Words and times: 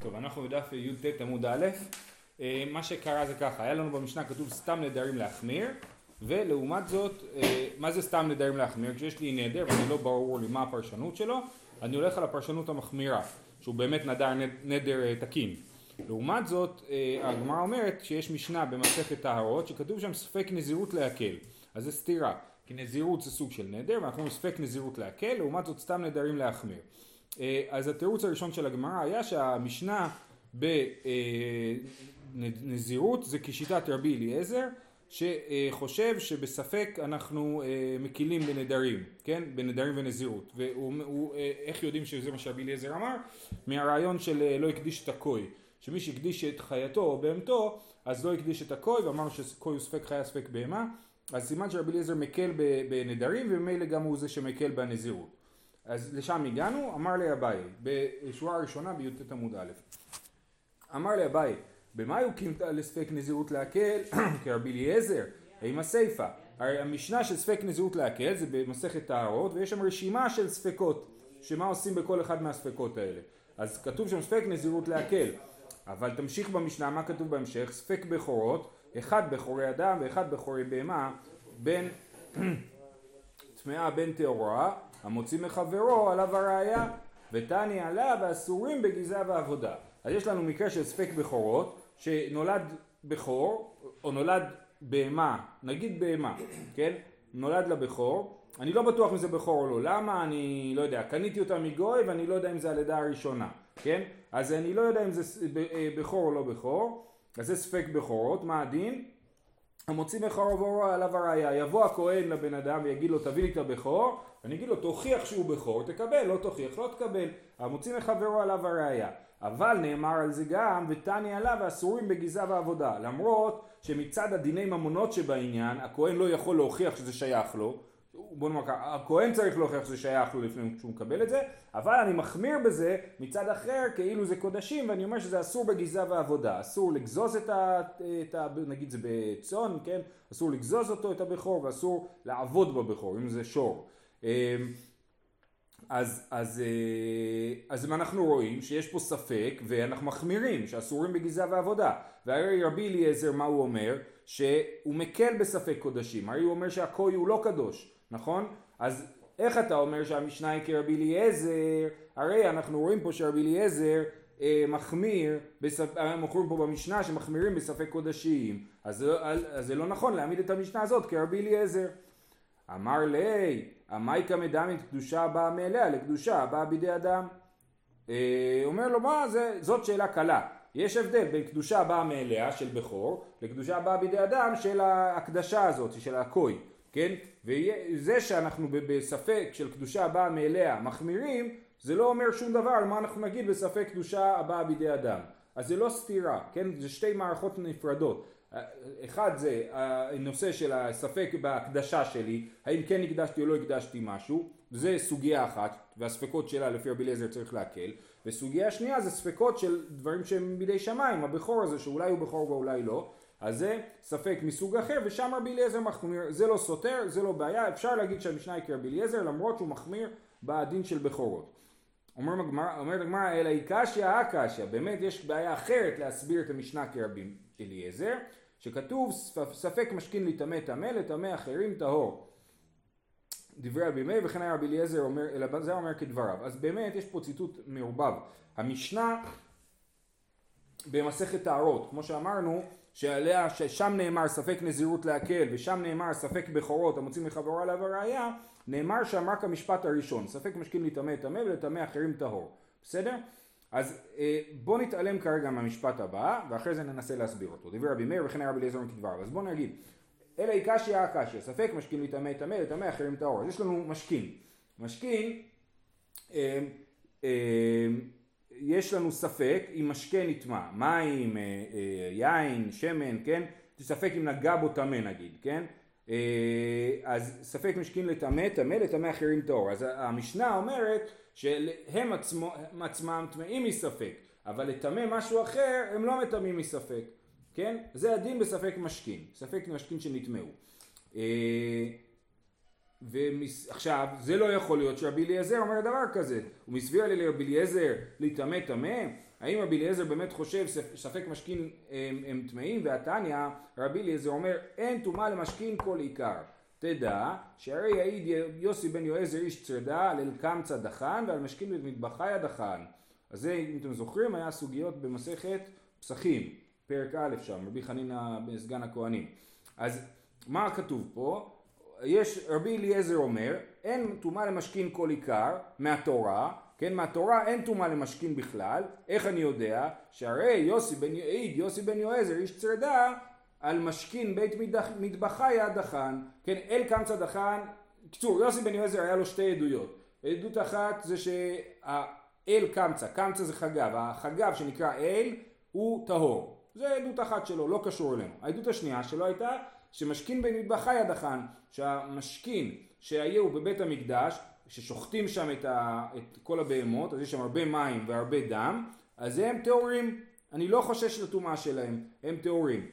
טוב, 0.00 0.14
אנחנו 0.14 0.42
בדף 0.42 0.72
י"ט 0.72 1.20
עמוד 1.20 1.46
א', 1.46 1.66
אה, 2.40 2.64
מה 2.70 2.82
שקרה 2.82 3.26
זה 3.26 3.34
ככה, 3.34 3.62
היה 3.62 3.74
לנו 3.74 3.90
במשנה 3.90 4.24
כתוב 4.24 4.48
סתם 4.48 4.80
נדרים 4.80 5.16
להחמיר, 5.16 5.68
ולעומת 6.22 6.88
זאת, 6.88 7.22
אה, 7.36 7.68
מה 7.78 7.92
זה 7.92 8.02
סתם 8.02 8.26
נדרים 8.28 8.56
להחמיר? 8.56 8.94
כשיש 8.94 9.20
לי 9.20 9.32
נדר 9.32 9.64
ואני 9.68 9.88
לא 9.88 9.96
ברור 9.96 10.40
לי 10.40 10.46
מה 10.46 10.62
הפרשנות 10.62 11.16
שלו, 11.16 11.38
אני 11.82 11.96
הולך 11.96 12.18
על 12.18 12.24
הפרשנות 12.24 12.68
המחמירה, 12.68 13.22
שהוא 13.60 13.74
באמת 13.74 14.06
נדר 14.06 14.34
נדר 14.64 15.04
אה, 15.04 15.14
תקין. 15.20 15.54
לעומת 16.08 16.46
זאת, 16.46 16.82
הגמרא 17.22 17.60
אומרת 17.60 18.04
שיש 18.04 18.30
משנה 18.30 18.64
במסכת 18.64 19.20
טהרות, 19.20 19.68
שכתוב 19.68 20.00
שם 20.00 20.14
ספק 20.14 20.46
נזירות 20.52 20.94
להקל, 20.94 21.34
אז 21.74 21.84
זה 21.84 21.92
סתירה, 21.92 22.34
כי 22.66 22.74
נזירות 22.74 23.22
זה 23.22 23.30
סוג 23.30 23.52
של 23.52 23.66
נדר, 23.70 23.98
ואנחנו 24.02 24.18
אומרים 24.18 24.30
ספק 24.30 24.60
נזירות 24.60 24.98
להקל, 24.98 25.34
לעומת 25.34 25.66
זאת 25.66 25.78
סתם 25.78 26.04
נדרים 26.04 26.36
להחמיר. 26.36 26.78
אה, 27.40 27.62
אז 27.70 27.88
התירוץ 27.88 28.24
הראשון 28.24 28.52
של 28.52 28.66
הגמרא 28.66 29.00
היה 29.00 29.24
שהמשנה 29.24 30.08
בנזירות 32.34 33.24
זה 33.24 33.38
כשיטת 33.38 33.88
רבי 33.88 34.16
אליעזר 34.16 34.68
שחושב 35.08 36.18
שבספק 36.18 36.98
אנחנו 37.02 37.62
אה, 37.62 37.96
מקילים 38.00 38.42
בנדרים, 38.42 39.02
כן? 39.24 39.42
בנדרים 39.54 39.92
ונזירות. 39.96 40.52
ואיך 40.56 41.82
יודעים 41.82 42.04
שזה 42.04 42.30
מה 42.30 42.38
שרבי 42.38 42.62
אליעזר 42.62 42.94
אמר? 42.94 43.16
מהרעיון 43.66 44.18
של 44.18 44.42
אה, 44.42 44.58
לא 44.58 44.68
הקדיש 44.68 45.04
את 45.04 45.08
הכוי. 45.08 45.46
שמי 45.80 46.00
שהקדיש 46.00 46.44
את 46.44 46.60
חייתו 46.60 47.00
או 47.00 47.20
בהמתו 47.20 47.78
אז 48.04 48.24
לא 48.24 48.34
הקדיש 48.34 48.62
את 48.62 48.72
הכוי 48.72 49.02
ואמרנו 49.02 49.30
שכוי 49.30 49.72
הוא 49.72 49.80
ספק 49.80 50.04
חיה 50.04 50.24
ספק 50.24 50.48
בהמה 50.52 50.86
אז 51.32 51.48
סימן 51.48 51.70
שרבי 51.70 51.92
אליעזר 51.92 52.14
מקל 52.14 52.50
בנדרים 52.88 53.46
וממילא 53.50 53.84
גם 53.84 54.02
הוא 54.02 54.16
זה 54.16 54.28
שמקל 54.28 54.70
בנזירות. 54.70 55.37
אז 55.88 56.14
לשם 56.14 56.44
הגענו, 56.44 56.94
אמר 56.94 57.16
לי 57.16 57.32
אביי, 57.32 57.58
בשורה 57.82 58.56
הראשונה 58.56 58.92
בי"ט 58.92 59.32
עמוד 59.32 59.54
א', 59.54 59.72
אמר 60.94 61.10
לי 61.10 61.26
אביי, 61.26 61.56
במה 61.94 62.20
הוא 62.20 62.32
קימתא 62.32 62.64
לספק 62.64 63.08
נזירות 63.10 63.50
להקל? 63.50 63.98
כרבי 64.44 64.70
אליעזר, 64.72 65.24
עם 65.62 65.78
הסיפא. 65.78 66.28
הרי 66.58 66.78
המשנה 66.78 67.24
של 67.24 67.36
ספק 67.36 67.60
נזירות 67.64 67.96
להקל 67.96 68.34
זה 68.34 68.46
במסכת 68.50 69.06
טהרות 69.06 69.54
ויש 69.54 69.70
שם 69.70 69.82
רשימה 69.82 70.30
של 70.30 70.48
ספקות, 70.48 71.08
שמה 71.42 71.66
עושים 71.66 71.94
בכל 71.94 72.20
אחד 72.20 72.42
מהספקות 72.42 72.98
האלה. 72.98 73.20
אז 73.58 73.82
כתוב 73.82 74.08
שם 74.08 74.22
ספק 74.22 74.42
נזירות 74.48 74.88
להקל, 74.88 75.30
אבל 75.86 76.16
תמשיך 76.16 76.50
במשנה, 76.50 76.90
מה 76.90 77.02
כתוב 77.02 77.30
בהמשך? 77.30 77.70
ספק 77.72 78.04
בכורות, 78.04 78.74
אחד 78.98 79.22
בכורי 79.30 79.70
אדם 79.70 79.98
ואחד 80.00 80.30
בכורי 80.30 80.64
בהמה, 80.64 81.12
בין 81.58 81.88
טמאה 83.62 83.90
בין 83.90 84.12
טהורה 84.12 84.87
המוציא 85.02 85.38
מחברו 85.40 86.10
עליו 86.10 86.36
הראייה 86.36 86.90
ותני 87.32 87.80
עליו 87.80 88.18
ואסורים 88.22 88.82
בגזעה 88.82 89.22
ועבודה. 89.26 89.74
אז 90.04 90.12
יש 90.12 90.26
לנו 90.26 90.42
מקרה 90.42 90.70
של 90.70 90.84
ספק 90.84 91.08
בכורות 91.16 91.80
שנולד 91.96 92.62
בכור 93.04 93.74
או 94.04 94.12
נולד 94.12 94.42
בהמה, 94.80 95.38
נגיד 95.62 96.00
בהמה, 96.00 96.36
כן? 96.76 96.92
נולד 97.34 97.68
לה 97.68 97.76
בכור, 97.76 98.38
אני 98.60 98.72
לא 98.72 98.82
בטוח 98.82 99.12
אם 99.12 99.16
זה 99.16 99.28
בכור 99.28 99.60
או 99.60 99.80
לא, 99.80 99.82
למה? 99.82 100.24
אני 100.24 100.72
לא 100.76 100.82
יודע, 100.82 101.02
קניתי 101.02 101.40
אותה 101.40 101.58
מגוי 101.58 102.02
ואני 102.02 102.26
לא 102.26 102.34
יודע 102.34 102.50
אם 102.50 102.58
זה 102.58 102.70
הלידה 102.70 102.98
הראשונה, 102.98 103.48
כן? 103.76 104.02
אז 104.32 104.52
אני 104.52 104.74
לא 104.74 104.80
יודע 104.80 105.04
אם 105.04 105.10
זה 105.10 105.46
אה, 105.72 105.88
בכור 105.98 106.26
או 106.26 106.32
לא 106.32 106.42
בכור, 106.42 107.06
אז 107.38 107.46
זה 107.46 107.56
ספק 107.56 107.86
בכורות, 107.92 108.44
מה 108.44 108.60
הדין? 108.60 109.04
המוציא 109.88 110.20
מחרבו 110.26 110.84
עליו 110.84 111.16
הראייה, 111.16 111.56
יבוא 111.56 111.84
הכהן 111.84 112.28
לבן 112.28 112.54
אדם 112.54 112.80
ויגיד 112.84 113.10
לו 113.10 113.18
תביא 113.18 113.42
לי 113.42 113.50
את 113.52 113.56
הבכור, 113.56 114.20
אני 114.44 114.54
אגיד 114.54 114.68
לו 114.68 114.76
תוכיח 114.76 115.24
שהוא 115.24 115.44
בכור, 115.44 115.82
תקבל, 115.82 116.22
לא 116.26 116.36
תוכיח, 116.36 116.78
לא 116.78 116.90
תקבל, 116.96 117.28
המוציא 117.58 117.96
מחברו 117.96 118.40
עליו 118.40 118.66
הראייה. 118.66 119.10
אבל 119.42 119.76
נאמר 119.76 120.14
על 120.14 120.32
זה 120.32 120.44
גם 120.44 120.86
ותני 120.88 121.34
עליו 121.34 121.56
אסורים 121.68 122.08
בגזע 122.08 122.44
ועבודה, 122.48 122.98
למרות 122.98 123.64
שמצד 123.82 124.32
הדיני 124.32 124.64
ממונות 124.64 125.12
שבעניין, 125.12 125.80
הכהן 125.80 126.16
לא 126.16 126.30
יכול 126.30 126.56
להוכיח 126.56 126.96
שזה 126.96 127.12
שייך 127.12 127.54
לו, 127.54 127.76
בוא 128.30 128.48
נאמר 128.48 128.66
ככה, 128.66 128.94
הכהן 128.94 129.32
צריך 129.32 129.58
להוכיח 129.58 129.84
שזה 129.84 129.96
שייך 129.96 130.34
לו 130.34 130.42
לפני 130.42 130.78
שהוא 130.78 130.90
מקבל 130.90 131.22
את 131.22 131.28
זה, 131.28 131.40
אבל 131.74 131.94
אני 131.94 132.12
מחמיר 132.12 132.58
בזה 132.64 132.96
מצד 133.20 133.48
אחר 133.48 133.82
כאילו 133.94 134.24
זה 134.24 134.36
קודשים 134.36 134.88
ואני 134.88 135.04
אומר 135.04 135.18
שזה 135.18 135.40
אסור 135.40 135.66
בגזע 135.66 136.04
ועבודה, 136.08 136.60
אסור 136.60 136.92
לגזוז 136.92 137.36
את 137.36 137.48
ה... 137.48 137.80
את 138.22 138.34
ה 138.34 138.48
נגיד 138.66 138.90
זה 138.90 138.98
בצאן, 139.02 139.76
כן? 139.84 140.00
אסור 140.32 140.50
לגזוז 140.50 140.90
אותו 140.90 141.12
את 141.12 141.20
הבכור 141.20 141.64
ואסור 141.64 142.08
לעבוד 142.24 142.74
בבכור, 142.74 143.16
אם 143.16 143.28
זה 143.28 143.44
שור. 143.44 143.88
אמ, 144.22 144.28
אז, 145.88 146.26
אז, 146.30 146.60
אה, 146.60 147.54
אז 147.68 147.86
מה 147.86 147.94
אנחנו 147.94 148.24
רואים? 148.24 148.62
שיש 148.62 148.88
פה 148.88 148.98
ספק 148.98 149.62
ואנחנו 149.66 150.06
מחמירים 150.06 150.66
שאסורים 150.66 151.12
בגזע 151.12 151.46
ועבודה 151.50 151.92
והרי 152.26 152.64
רבי 152.64 152.88
אליעזר 152.88 153.32
מה 153.32 153.44
הוא 153.44 153.62
אומר? 153.62 153.98
שהוא 154.28 154.94
מקל 154.94 155.38
בספק 155.40 155.76
קודשים 155.78 156.28
הרי 156.28 156.42
הוא 156.42 156.50
אומר 156.50 156.68
שהכוי 156.68 157.14
הוא 157.14 157.28
לא 157.28 157.40
קדוש 157.44 157.92
נכון? 158.10 158.54
אז 158.78 159.12
איך 159.38 159.58
אתה 159.58 159.74
אומר 159.74 160.04
שהמשנה 160.04 160.50
היא 160.50 160.62
כרבי 160.64 160.96
אליעזר? 160.96 161.88
הרי 162.16 162.50
אנחנו 162.50 162.80
רואים 162.80 163.00
פה 163.00 163.12
שרבי 163.12 163.40
אליעזר 163.40 164.02
אה, 164.40 164.64
מחמיר, 164.68 165.38
בספ... 165.60 165.96
אה, 165.96 166.14
אנחנו 166.14 166.34
רואים 166.34 166.48
פה 166.48 166.56
במשנה 166.56 167.02
שמחמירים 167.02 167.54
בספק 167.54 167.88
קודשים, 167.88 168.66
אז, 168.84 169.06
אז 169.22 169.66
זה 169.66 169.74
לא 169.74 169.86
נכון 169.86 170.14
להעמיד 170.14 170.38
את 170.38 170.50
המשנה 170.50 170.82
הזאת 170.82 171.06
כרבי 171.06 171.40
אליעזר. 171.40 171.88
אמר 172.74 172.98
לי, 173.04 173.68
המייקה 173.88 174.36
מדמית 174.36 174.80
קדושה 174.90 175.28
באה 175.28 175.50
מאליה 175.50 175.90
לקדושה 175.90 176.42
הבאה 176.42 176.64
בידי 176.64 176.94
אדם. 176.94 177.26
אה, 178.10 178.62
אומר 178.64 178.88
לו 178.88 179.00
מה 179.00 179.28
זה, 179.28 179.58
זאת 179.60 179.84
שאלה 179.84 180.08
קלה. 180.08 180.57
יש 180.78 180.96
הבדל 180.96 181.24
בין 181.24 181.42
קדושה 181.42 181.78
הבאה 181.78 182.04
מאליה 182.04 182.52
של 182.52 182.68
בכור 182.68 183.24
לקדושה 183.42 183.76
הבאה 183.76 183.96
בידי 183.96 184.24
אדם 184.24 184.52
של 184.56 184.80
ההקדשה 184.80 185.64
הזאת, 185.66 185.92
של 186.00 186.14
הכוי. 186.14 186.58
כן? 186.92 187.14
וזה 187.44 188.20
שאנחנו 188.20 188.68
בספק 188.70 189.48
של 189.52 189.72
קדושה 189.72 190.04
הבאה 190.04 190.30
מאליה 190.30 190.80
מחמירים, 190.80 191.56
זה 191.82 191.94
לא 191.94 192.06
אומר 192.06 192.32
שום 192.32 192.52
דבר 192.52 192.84
מה 192.84 192.98
אנחנו 192.98 193.20
נגיד 193.20 193.46
בספק 193.46 193.88
קדושה 193.92 194.36
הבאה 194.36 194.64
בידי 194.64 194.94
אדם. 194.94 195.20
אז 195.54 195.68
זה 195.68 195.76
לא 195.76 195.88
סתירה, 195.88 196.40
כן? 196.52 196.74
זה 196.80 196.88
שתי 196.88 197.12
מערכות 197.12 197.58
נפרדות. 197.58 198.26
אחד 199.04 199.30
זה 199.36 199.62
הנושא 199.72 200.52
של 200.52 200.72
הספק 200.72 201.30
בהקדשה 201.40 202.04
שלי, 202.04 202.48
האם 202.64 202.82
כן 202.82 203.02
הקדשתי 203.02 203.42
או 203.42 203.46
לא 203.46 203.56
הקדשתי 203.56 203.98
משהו, 204.02 204.50
זה 204.70 204.98
סוגיה 204.98 205.44
אחת, 205.44 205.76
והספקות 205.96 206.48
שלה 206.48 206.70
לפי 206.70 206.90
רבי 206.90 207.04
אליעזר 207.04 207.28
צריך 207.28 207.54
להקל, 207.54 207.90
וסוגיה 208.26 208.70
שנייה 208.70 209.00
זה 209.00 209.10
ספקות 209.10 209.58
של 209.58 209.84
דברים 209.90 210.24
שהם 210.24 210.58
בידי 210.58 210.78
שמיים, 210.78 211.24
הבכור 211.24 211.62
הזה 211.62 211.78
שאולי 211.78 212.10
הוא 212.10 212.18
בכור 212.18 212.50
ואולי 212.50 212.82
לא, 212.82 213.12
אז 213.40 213.58
זה 213.58 213.80
ספק 214.02 214.38
מסוג 214.42 214.76
אחר, 214.76 214.98
ושם 215.04 215.32
רבי 215.36 215.52
אליעזר 215.52 215.80
מחמיר, 215.80 216.22
זה 216.30 216.46
לא 216.46 216.56
סותר, 216.56 217.02
זה 217.06 217.22
לא 217.22 217.32
בעיה, 217.32 217.68
אפשר 217.68 217.94
להגיד 217.94 218.20
שהמשנה 218.20 218.54
היא 218.54 218.62
כרבי 218.66 218.88
אליעזר 218.88 219.22
למרות 219.22 219.58
שהוא 219.58 219.68
מחמיר 219.68 220.10
בדין 220.42 220.84
של 220.84 220.98
בכורות. 220.98 221.52
אומרת 222.16 223.00
הגמרא, 223.00 223.32
אלא 223.32 223.48
היא 223.48 223.62
קשיא 223.66 224.06
הקשיא, 224.06 224.64
באמת 224.64 224.98
יש 225.00 225.24
בעיה 225.24 225.54
אחרת 225.54 225.98
להסביר 225.98 226.40
את 226.40 226.50
המשנה 226.50 226.92
כרבי 226.92 227.34
אליעזר, 227.60 228.14
שכתוב 228.58 229.12
ספק 229.52 229.88
משכין 229.92 230.26
לטמא 230.26 230.60
טמא, 230.60 230.86
לטמא 230.86 231.34
אחרים 231.34 231.74
טהור. 231.74 232.27
דברי 233.58 233.88
רבי 233.88 234.02
מאיר 234.02 234.20
וכן 234.24 234.42
היה 234.42 234.54
רבי 234.54 234.66
אליעזר 234.66 235.00
אומר, 235.00 235.28
אלא 235.34 235.60
זה 235.60 235.72
אומר 235.72 235.94
כדבריו. 235.94 236.44
אז 236.44 236.56
באמת 236.56 236.94
יש 236.94 237.04
פה 237.04 237.20
ציטוט 237.20 237.60
מעורבב. 237.66 238.12
המשנה 238.56 239.24
במסכת 240.86 241.42
טהרות, 241.42 241.90
כמו 241.90 242.02
שאמרנו, 242.02 242.62
שעליה, 242.92 243.50
ששם 243.50 243.92
נאמר 243.96 244.28
ספק 244.28 244.58
נזירות 244.62 245.04
להקל 245.04 245.48
ושם 245.52 245.82
נאמר 245.82 246.14
ספק 246.14 246.48
בכורות 246.48 246.98
המוצאים 246.98 247.26
מחברו 247.26 247.58
עליו 247.60 247.84
הראייה, 247.84 248.30
נאמר 248.68 249.04
שם 249.04 249.30
רק 249.30 249.44
המשפט 249.44 249.84
הראשון, 249.84 250.26
ספק 250.26 250.56
משכים 250.56 250.84
לטמא 250.84 251.16
טמא 251.16 251.38
ולטמא 251.38 251.84
אחרים 251.84 252.12
טהור, 252.12 252.56
בסדר? 252.82 253.16
אז 253.72 254.00
אה, 254.18 254.40
בוא 254.64 254.78
נתעלם 254.78 255.18
כרגע 255.18 255.50
מהמשפט 255.50 256.00
הבא 256.00 256.40
ואחרי 256.50 256.74
זה 256.74 256.82
ננסה 256.82 257.16
להסביר 257.16 257.48
אותו. 257.48 257.70
דברי 257.70 257.88
רבי 257.90 258.04
מאיר 258.04 258.24
וכן 258.24 258.40
היה 258.40 258.50
רבי 258.50 258.58
אליעזר 258.58 258.80
מכדבריו. 258.80 259.22
אז 259.22 259.30
בוא 259.30 259.42
נגיד, 259.42 259.76
אלא 260.38 260.52
היא 260.52 260.62
קשיא 260.64 260.96
הקשיא, 260.96 261.40
ספק 261.40 261.70
משכים 261.74 262.02
לטמא 262.02 262.32
טמא 262.32 262.54
לטמא 262.54 262.88
אחרים 262.88 263.16
טהור. 263.16 263.42
אז 263.42 263.48
יש 263.48 263.60
לנו 263.60 263.84
משכין. 263.84 264.30
משכין 264.78 265.42
אה, 266.34 266.58
אה, 267.24 267.88
יש 268.60 268.94
לנו 268.94 269.12
ספק 269.12 269.62
אם 269.74 269.88
משקה 269.88 270.26
נטמע, 270.26 270.60
מים, 270.72 271.36
אה, 271.36 271.42
אה, 271.42 272.08
יין, 272.12 272.72
שמן, 272.72 273.24
כן? 273.24 273.42
ספק 273.80 274.12
אם 274.16 274.28
נגע 274.28 274.56
בו 274.56 274.68
טמא 274.68 274.96
נגיד, 274.96 275.32
כן? 275.42 275.64
אה, 276.08 276.90
אז 277.04 277.38
ספק 277.42 277.76
משקין 277.76 278.06
לטמא, 278.06 278.48
טמא 278.48 278.74
לטמא 278.74 279.10
אחרים 279.10 279.40
טהור. 279.40 279.70
אז 279.70 279.84
המשנה 279.96 280.56
אומרת 280.56 281.10
שהם 281.34 282.12
עצמם 282.80 283.26
טמאים 283.32 283.64
מספק, 283.64 284.14
אבל 284.46 284.64
לטמא 284.64 285.04
משהו 285.10 285.42
אחר 285.42 285.84
הם 285.94 286.04
לא 286.04 286.22
מטמאים 286.22 286.56
מספק, 286.56 287.04
כן? 287.58 287.76
זה 287.94 288.14
הדין 288.14 288.38
בספק 288.38 288.74
משקין, 288.78 289.24
ספק 289.34 289.68
משקין 289.68 290.00
שנטמאו. 290.00 290.46
ועכשיו 293.02 294.08
זה 294.20 294.36
לא 294.36 294.52
יכול 294.52 294.78
להיות 294.78 294.98
שרבי 294.98 295.24
אליעזר 295.24 295.58
אומר 295.58 295.80
דבר 295.80 296.04
כזה. 296.12 296.40
הוא 296.66 296.74
מסביר 296.74 297.06
לי 297.06 297.16
לרבי 297.16 297.44
אליעזר 297.44 297.94
להיטמא 298.20 298.60
טמא. 298.66 299.06
האם 299.40 299.58
רבי 299.58 299.76
אליעזר 299.76 300.04
באמת 300.04 300.32
חושב 300.32 300.66
ספק 300.96 301.24
משכין 301.28 301.70
הם, 302.26 302.46
טמאים? 302.50 302.80
והתניא 302.84 303.36
רבי 303.78 304.00
אליעזר 304.00 304.30
אומר 304.30 304.56
אין 304.78 305.02
טומאה 305.02 305.30
למשכין 305.30 305.76
כל 305.76 305.98
עיקר. 305.98 306.38
תדע 306.78 307.34
שהרי 307.56 307.96
יעיד 307.96 308.54
יוסי 308.56 308.88
בן 308.88 309.04
יועזר 309.04 309.38
איש 309.38 309.64
צרדה 309.64 310.10
על 310.10 310.20
אלקמצא 310.20 310.76
דחן 310.76 311.24
ועל 311.28 311.38
משכין 311.38 311.70
במטבחיה 311.70 312.38
דחן 312.38 312.84
אז 313.30 313.40
זה 313.40 313.52
אם 313.52 313.78
אתם 313.80 313.94
זוכרים 313.94 314.34
היה 314.34 314.50
סוגיות 314.50 315.02
במסכת 315.02 315.60
פסחים 316.00 316.67
פרק 316.88 317.14
א' 317.14 317.36
שם 317.42 317.66
רבי 317.66 317.82
חנינא 317.82 318.38
סגן 318.56 318.82
הכהנים. 318.82 319.26
אז 319.76 320.06
מה 320.46 320.74
כתוב 320.74 321.10
פה? 321.14 321.54
יש 322.02 322.46
רבי 322.48 322.76
אליעזר 322.76 323.16
אומר 323.16 323.56
אין 323.84 324.16
טומאה 324.20 324.46
למשכין 324.46 324.88
כל 324.92 325.10
עיקר 325.10 325.56
מהתורה 325.78 326.52
כן, 326.78 326.94
מהתורה 326.94 327.46
אין 327.46 327.62
טומאה 327.64 327.88
למשכין 327.88 328.36
בכלל, 328.36 328.82
איך 329.08 329.26
אני 329.26 329.40
יודע? 329.40 329.88
שהרי 330.10 330.56
יוסי 330.56 330.96
בן 330.96 331.14
יעיד, 331.14 331.56
יוסי 331.56 331.82
בן 331.82 331.98
יועזר, 331.98 332.36
איש 332.36 332.58
צרדה, 332.58 333.12
על 333.60 333.78
משכין 333.78 334.34
בית 334.34 334.52
מטבחיה 335.00 335.68
דחן, 335.68 336.22
כן, 336.44 336.58
אל 336.70 336.84
קמצא 336.88 337.16
דחן, 337.16 337.60
קצור, 338.12 338.40
יוסי 338.40 338.60
בן 338.60 338.74
יועזר 338.74 339.02
היה 339.02 339.16
לו 339.16 339.26
שתי 339.26 339.50
עדויות, 339.50 339.98
עדות 340.24 340.58
אחת 340.58 341.04
זה 341.04 341.16
שהאל 341.16 342.68
קמצא, 342.72 343.06
קמצא 343.06 343.44
זה 343.44 343.52
חגב, 343.52 343.90
החגב 343.94 344.54
שנקרא 344.54 344.94
אל 344.94 345.36
הוא 345.72 346.06
טהור, 346.06 346.57
זה 346.78 346.94
עדות 346.94 347.20
אחת 347.20 347.46
שלו, 347.46 347.68
לא 347.68 347.80
קשור 347.84 348.14
אלינו. 348.14 348.34
העדות 348.42 348.66
השנייה 348.66 349.02
שלו 349.02 349.26
הייתה 349.26 349.48
שמשכין 349.92 350.42
במטבחיה 350.42 351.04
דחן, 351.04 351.40
שהמשכין 351.70 352.74
שהיו 353.00 353.50
בבית 353.50 353.80
המקדש 353.80 354.38
ששוחטים 354.66 355.28
שם 355.28 355.50
את, 355.50 355.64
ה, 355.64 356.06
את 356.16 356.38
כל 356.42 356.60
הבהמות, 356.60 357.14
אז 357.14 357.20
יש 357.20 357.30
שם 357.30 357.40
הרבה 357.40 357.64
מים 357.64 358.04
והרבה 358.08 358.40
דם, 358.48 358.84
אז 359.16 359.38
הם 359.38 359.58
טהורים. 359.64 360.20
אני 360.52 360.68
לא 360.68 360.80
חושש 360.80 361.20
לטומאה 361.20 361.56
שלהם, 361.56 362.04
הם 362.22 362.36
טהורים. 362.36 362.86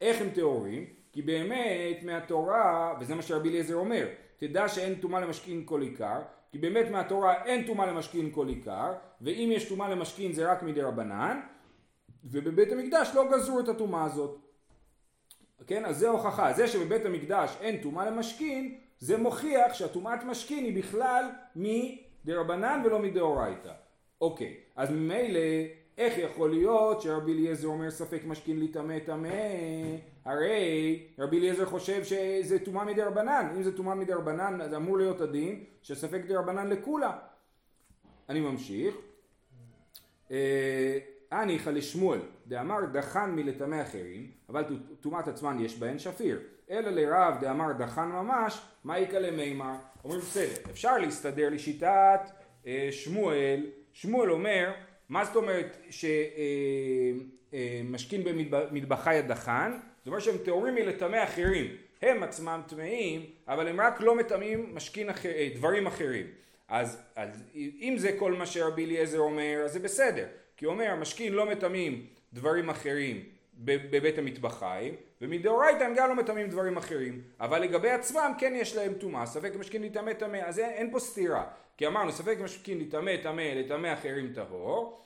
איך 0.00 0.20
הם 0.20 0.30
טהורים? 0.30 0.84
כי 1.12 1.22
באמת 1.22 2.02
מהתורה, 2.02 2.94
וזה 3.00 3.14
מה 3.14 3.22
שרבי 3.22 3.48
אליעזר 3.48 3.74
אומר, 3.74 4.06
תדע 4.36 4.68
שאין 4.68 4.94
טומאה 4.94 5.20
למשכין 5.20 5.62
כל 5.64 5.80
עיקר, 5.80 6.20
כי 6.52 6.58
באמת 6.58 6.90
מהתורה 6.90 7.44
אין 7.44 7.66
טומאה 7.66 7.86
למשכין 7.86 8.30
כל 8.32 8.48
עיקר, 8.48 8.92
ואם 9.20 9.50
יש 9.52 9.68
טומאה 9.68 9.88
למשכין 9.88 10.32
זה 10.32 10.52
רק 10.52 10.62
מדי 10.62 10.82
רבנן, 10.82 11.40
ובבית 12.30 12.72
המקדש 12.72 13.10
לא 13.14 13.30
גזרו 13.32 13.60
את 13.60 13.68
הטומאה 13.68 14.04
הזאת. 14.04 14.38
כן, 15.66 15.84
אז 15.84 15.98
זה 15.98 16.08
הוכחה, 16.08 16.52
זה 16.52 16.68
שבבית 16.68 17.04
המקדש 17.04 17.56
אין 17.60 17.82
טומאה 17.82 18.10
למשכין, 18.10 18.78
זה 18.98 19.16
מוכיח 19.16 19.74
שהטומאת 19.74 20.24
משכין 20.24 20.64
היא 20.64 20.82
בכלל 20.82 21.24
מדרבנן 21.56 22.82
ולא 22.84 22.98
מדאורייתא. 22.98 23.72
אוקיי, 24.20 24.56
אז 24.76 24.90
ממילא 24.90 25.40
איך 25.98 26.18
יכול 26.18 26.50
להיות 26.50 27.02
שרבי 27.02 27.32
אליעזר 27.32 27.68
אומר 27.68 27.90
ספק 27.90 28.20
משכין 28.26 28.58
להיטמא 28.58 28.98
טמא? 28.98 29.28
הרי 30.24 31.02
רבי 31.18 31.38
אליעזר 31.38 31.66
חושב 31.66 32.04
שזה 32.04 32.58
טומאה 32.58 32.84
מדרבנן. 32.84 33.52
אם 33.56 33.62
זה 33.62 33.76
טומאה 33.76 33.94
מדרבנן 33.94 34.60
אז 34.60 34.74
אמור 34.74 34.98
להיות 34.98 35.20
הדין 35.20 35.64
שספק 35.82 36.20
דרבנן 36.26 36.68
לכולה. 36.68 37.18
אני 38.28 38.40
ממשיך. 38.40 38.94
אניחא 41.42 41.70
לשמואל 41.70 42.20
דאמר 42.46 42.80
דחן 42.92 43.30
מלטמא 43.30 43.82
אחרים 43.82 44.30
אבל 44.48 44.64
טומאת 45.00 45.28
עצמן 45.28 45.60
יש 45.60 45.78
בהן 45.78 45.98
שפיר 45.98 46.40
אלא 46.70 46.90
לרב 46.90 47.34
דאמר 47.40 47.72
דחן 47.72 48.08
ממש, 48.08 48.60
מה 48.84 48.98
יקא 48.98 49.16
למימר? 49.16 49.74
אומרים 50.04 50.20
בסדר, 50.20 50.70
אפשר 50.70 50.98
להסתדר 50.98 51.48
לשיטת 51.50 52.20
אה, 52.66 52.88
שמואל, 52.90 53.66
שמואל 53.92 54.30
אומר, 54.30 54.72
מה 55.08 55.24
זאת 55.24 55.36
אומרת 55.36 55.76
שמשכין 55.90 56.20
אה, 58.26 58.26
אה, 58.26 58.32
במטבחי 58.50 59.14
הדחן? 59.14 59.78
זאת 59.98 60.06
אומרת 60.06 60.22
שהם 60.22 60.36
טהורים 60.44 60.74
מלטמא 60.74 61.24
אחרים, 61.24 61.66
הם 62.02 62.22
עצמם 62.22 62.60
טמאים, 62.68 63.26
אבל 63.48 63.68
הם 63.68 63.80
רק 63.80 64.00
לא 64.00 64.16
מטמאים 64.16 64.74
משכין 64.74 65.10
אחר, 65.10 65.28
אה, 65.28 65.48
דברים 65.54 65.86
אחרים. 65.86 66.26
אז, 66.68 67.02
אז 67.16 67.42
אם 67.56 67.94
זה 67.98 68.16
כל 68.18 68.32
מה 68.32 68.46
שרבי 68.46 68.84
אליעזר 68.84 69.18
אומר, 69.18 69.62
אז 69.64 69.72
זה 69.72 69.78
בסדר, 69.78 70.26
כי 70.56 70.66
אומר, 70.66 70.90
המשכין 70.90 71.32
לא 71.32 71.46
מטמאים 71.46 72.06
דברים 72.32 72.70
אחרים 72.70 73.24
בבית 73.64 74.18
המטבחיים, 74.18 74.94
ומדאורייתא 75.20 75.84
הם 75.84 75.94
גם 75.96 76.08
לא 76.08 76.14
מטמאים 76.14 76.48
דברים 76.48 76.76
אחרים, 76.76 77.22
אבל 77.40 77.62
לגבי 77.62 77.90
עצמם 77.90 78.32
כן 78.38 78.52
יש 78.56 78.76
להם 78.76 78.94
טומאה, 78.94 79.26
ספק 79.26 79.52
משכין 79.58 79.80
להיטמא 79.80 80.12
טמא, 80.12 80.36
אז 80.36 80.58
אין, 80.58 80.70
אין 80.70 80.90
פה 80.90 80.98
סתירה, 80.98 81.44
כי 81.76 81.86
אמרנו 81.86 82.12
ספק 82.12 82.36
משכין 82.40 82.78
להיטמא 82.78 83.16
טמא, 83.22 83.42
לטמא 83.42 83.92
אחרים 83.92 84.32
טהור, 84.32 85.05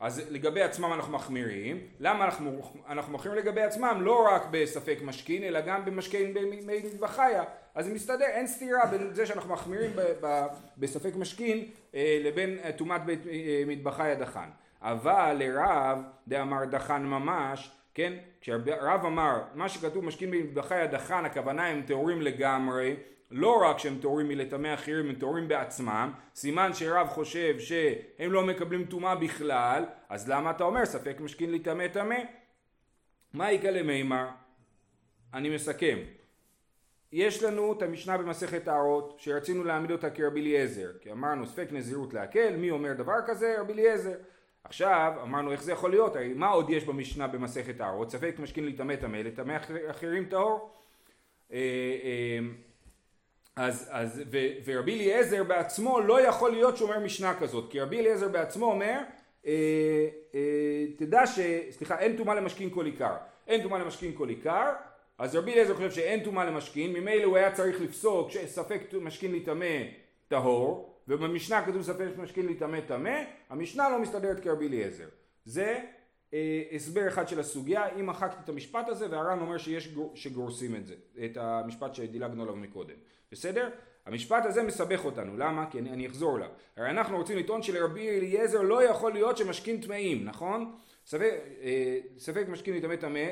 אז 0.00 0.22
לגבי 0.30 0.62
עצמם 0.62 0.92
אנחנו 0.92 1.12
מחמירים, 1.12 1.80
למה 2.00 2.24
אנחנו, 2.24 2.60
אנחנו 2.88 3.12
מחמירים 3.12 3.38
לגבי 3.38 3.62
עצמם? 3.62 3.98
לא 4.00 4.28
רק 4.34 4.42
בספק 4.50 4.98
משכין, 5.02 5.42
אלא 5.42 5.60
גם 5.60 5.84
במשכין 5.84 6.34
במטבחיה, 6.34 7.44
אז 7.74 7.84
זה 7.84 7.94
מסתדר, 7.94 8.24
אין 8.24 8.46
סתירה 8.46 8.86
בין 8.86 9.14
זה 9.14 9.26
שאנחנו 9.26 9.52
מחמירים 9.52 9.90
ב, 9.96 10.00
ב, 10.20 10.46
בספק 10.78 11.12
משכין 11.16 11.64
אה, 11.94 12.18
לבין 12.24 12.58
טומאת 12.76 13.00
אה, 13.08 13.62
מטבחיה 13.66 14.14
דחן, 14.14 14.48
אבל 14.82 15.36
לרב 15.38 15.98
דאמר 16.28 16.64
דחן 16.64 17.02
ממש 17.02 17.70
כן? 17.94 18.12
כשהרב 18.40 19.04
אמר, 19.06 19.42
מה 19.54 19.68
שכתוב 19.68 20.04
משכין 20.04 20.30
במטבחי 20.30 20.74
הדחן, 20.74 21.24
הכוונה 21.24 21.66
הם 21.66 21.82
טהורים 21.86 22.22
לגמרי, 22.22 22.96
לא 23.30 23.62
רק 23.62 23.78
שהם 23.78 23.98
טהורים 24.00 24.28
מלטמא 24.28 24.74
אחרים, 24.74 25.08
הם 25.08 25.14
טהורים 25.14 25.48
בעצמם, 25.48 26.12
סימן 26.34 26.72
שרב 26.72 27.06
חושב 27.06 27.58
שהם 27.58 28.32
לא 28.32 28.46
מקבלים 28.46 28.84
טומאה 28.84 29.14
בכלל, 29.14 29.84
אז 30.08 30.28
למה 30.28 30.50
אתה 30.50 30.64
אומר 30.64 30.84
ספק 30.84 31.20
משכין 31.20 31.52
לטמא 31.52 31.88
טמא? 31.88 32.18
מה 33.32 33.52
יקרה 33.52 33.70
למימר? 33.70 34.26
אני 35.34 35.54
מסכם. 35.54 35.98
יש 37.12 37.42
לנו 37.42 37.72
את 37.72 37.82
המשנה 37.82 38.18
במסכת 38.18 38.64
טהרות 38.64 39.16
שרצינו 39.18 39.64
להעמיד 39.64 39.90
אותה 39.90 40.10
כרבי 40.10 40.40
אליעזר 40.40 40.90
כי 41.00 41.12
אמרנו 41.12 41.46
ספק 41.46 41.68
נזירות 41.72 42.14
להקל 42.14 42.56
מי 42.56 42.70
אומר 42.70 42.92
דבר 42.92 43.16
כזה? 43.26 43.60
רבי 43.60 43.72
אליעזר 43.72 44.14
עכשיו 44.64 45.12
אמרנו 45.22 45.52
איך 45.52 45.62
זה 45.62 45.72
יכול 45.72 45.90
להיות, 45.90 46.16
הרי 46.16 46.32
מה 46.34 46.48
עוד 46.48 46.70
יש 46.70 46.84
במשנה 46.84 47.26
במסכת 47.26 47.76
טהרות? 47.76 48.10
ספק 48.10 48.34
משכין 48.38 48.64
להיטמא 48.64 48.96
טמא, 48.96 49.16
לטמא 49.16 49.56
אחרים 49.90 50.24
טהור? 50.24 50.70
אה, 51.52 51.58
אה, 52.04 52.38
אז, 53.56 53.88
אז 53.90 54.22
ו, 54.30 54.38
ורבי 54.64 54.94
אליעזר 54.94 55.44
בעצמו 55.44 56.00
לא 56.00 56.20
יכול 56.20 56.50
להיות 56.50 56.76
שאומר 56.76 56.98
משנה 56.98 57.34
כזאת, 57.40 57.70
כי 57.70 57.80
רבי 57.80 58.00
אליעזר 58.00 58.28
בעצמו 58.28 58.66
אומר, 58.66 58.98
אה, 59.46 59.52
אה, 60.34 60.86
תדע 60.96 61.26
ש... 61.26 61.38
סליחה, 61.70 61.98
אין 61.98 62.16
טומאה 62.16 62.34
למשכין 62.34 62.70
כל 62.70 62.84
עיקר. 62.84 63.14
אין 63.46 63.62
טומאה 63.62 63.78
למשכין 63.78 64.12
כל 64.14 64.28
עיקר, 64.28 64.72
אז 65.18 65.36
רבי 65.36 65.52
אליעזר 65.52 65.74
חושב 65.74 65.90
שאין 65.90 66.24
טומאה 66.24 66.44
למשכין, 66.44 66.92
ממילא 66.92 67.24
הוא 67.24 67.36
היה 67.36 67.52
צריך 67.52 67.80
לפסוק 67.80 68.30
שספק 68.30 68.82
משכין 69.00 69.30
להיטמא 69.30 69.76
טהור, 70.28 70.94
ובמשנה 71.10 71.66
כתוב 71.66 71.82
ספק 71.82 72.08
משכין 72.18 72.46
להיטמא 72.46 72.80
טמא, 72.80 73.22
המשנה 73.50 73.90
לא 73.90 73.98
מסתדרת 74.02 74.40
כרבי 74.40 74.68
אליעזר. 74.68 75.08
זה 75.44 75.80
אה, 76.34 76.62
הסבר 76.72 77.08
אחד 77.08 77.28
של 77.28 77.40
הסוגיה, 77.40 77.88
אם 78.00 78.06
מחקתי 78.06 78.36
את 78.44 78.48
המשפט 78.48 78.88
הזה 78.88 79.10
והר"ן 79.10 79.40
אומר 79.40 79.58
שיש 79.58 79.88
גור, 79.88 80.12
שגורסים 80.14 80.76
את 80.76 80.86
זה, 80.86 80.94
את 81.24 81.36
המשפט 81.36 81.94
שדילגנו 81.94 82.42
עליו 82.42 82.56
מקודם, 82.56 82.94
בסדר? 83.32 83.68
המשפט 84.06 84.46
הזה 84.46 84.62
מסבך 84.62 85.04
אותנו, 85.04 85.36
למה? 85.36 85.70
כי 85.70 85.78
אני, 85.78 85.90
אני 85.90 86.06
אחזור 86.06 86.36
אליו. 86.36 86.48
הרי 86.76 86.90
אנחנו 86.90 87.16
רוצים 87.16 87.38
לטעון 87.38 87.62
שלרבי 87.62 88.08
אליעזר 88.08 88.62
לא 88.62 88.84
יכול 88.84 89.12
להיות 89.12 89.36
שמשכין 89.36 89.80
טמאים, 89.80 90.24
נכון? 90.24 90.72
ספק, 91.06 91.34
אה, 91.62 91.98
ספק 92.18 92.44
משכין 92.48 92.72
להיטמא 92.74 92.96
טמא, 92.96 93.26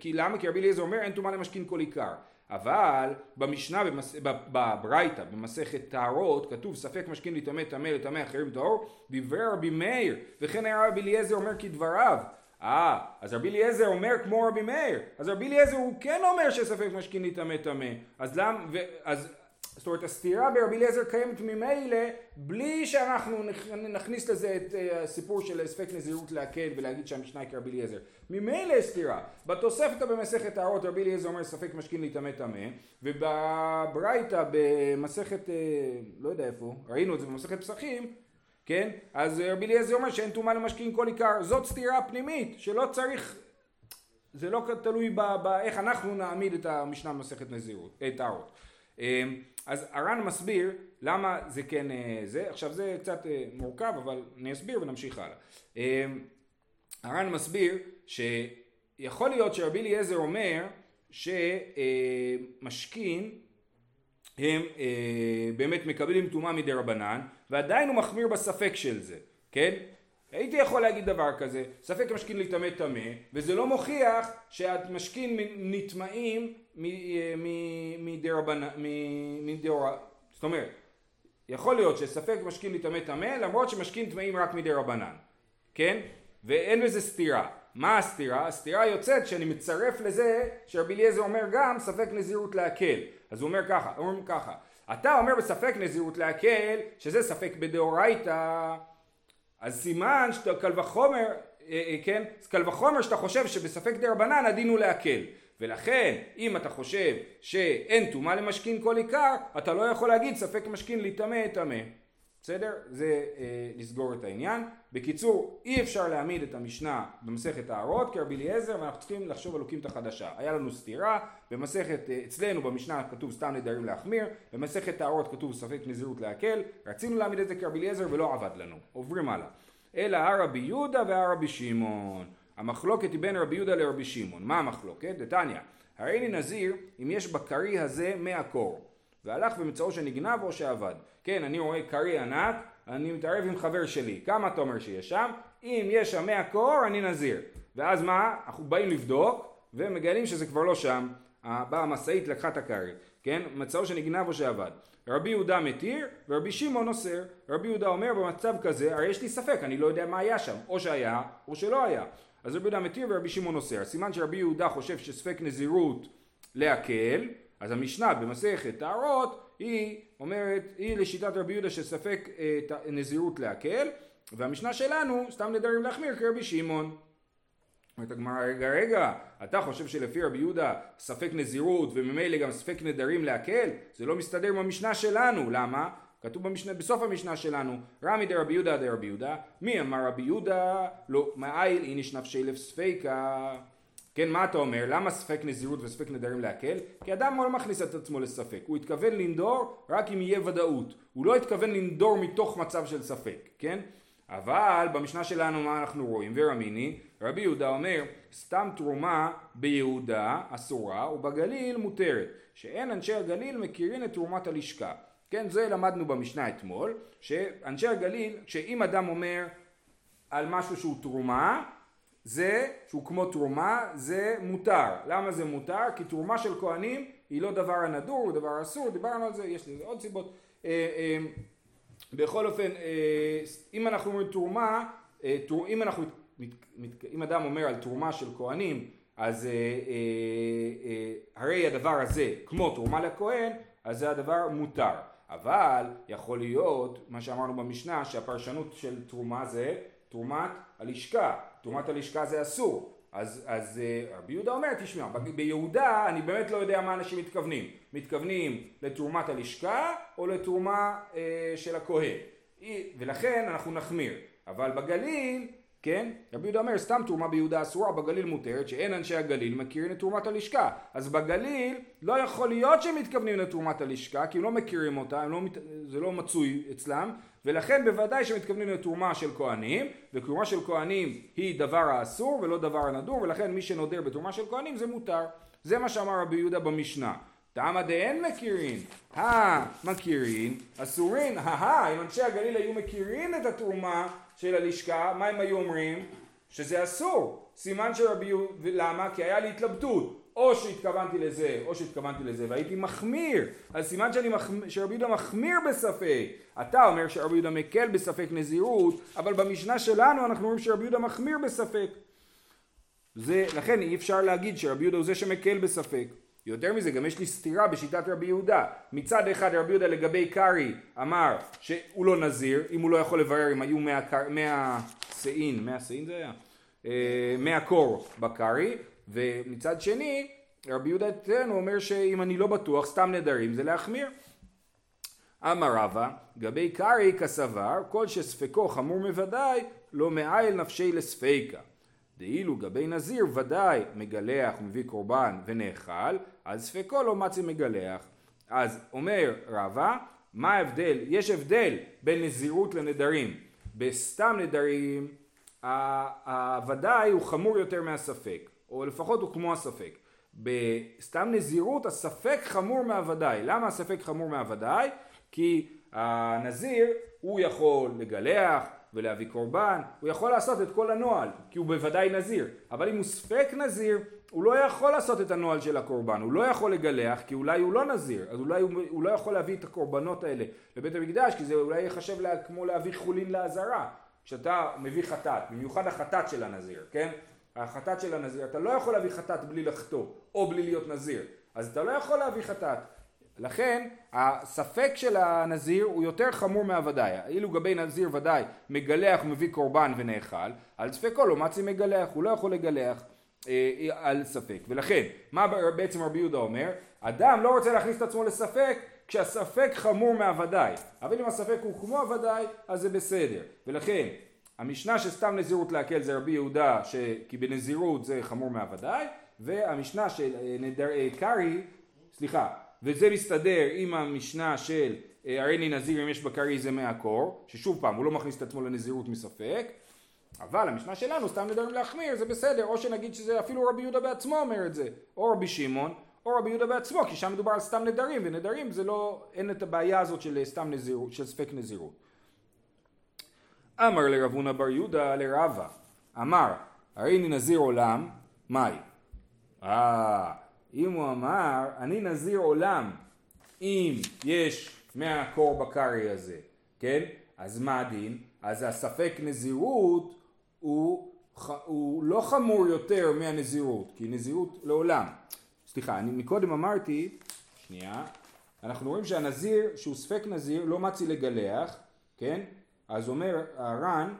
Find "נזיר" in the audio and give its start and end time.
136.28-136.76, 147.00-147.40, 322.16-322.62, 342.86-343.26, 372.10-372.48, 373.56-373.98, 377.84-378.26, 390.88-391.22, 397.74-398.08, 425.68-426.02, 447.28-447.58, 452.00-452.38, 470.26-470.64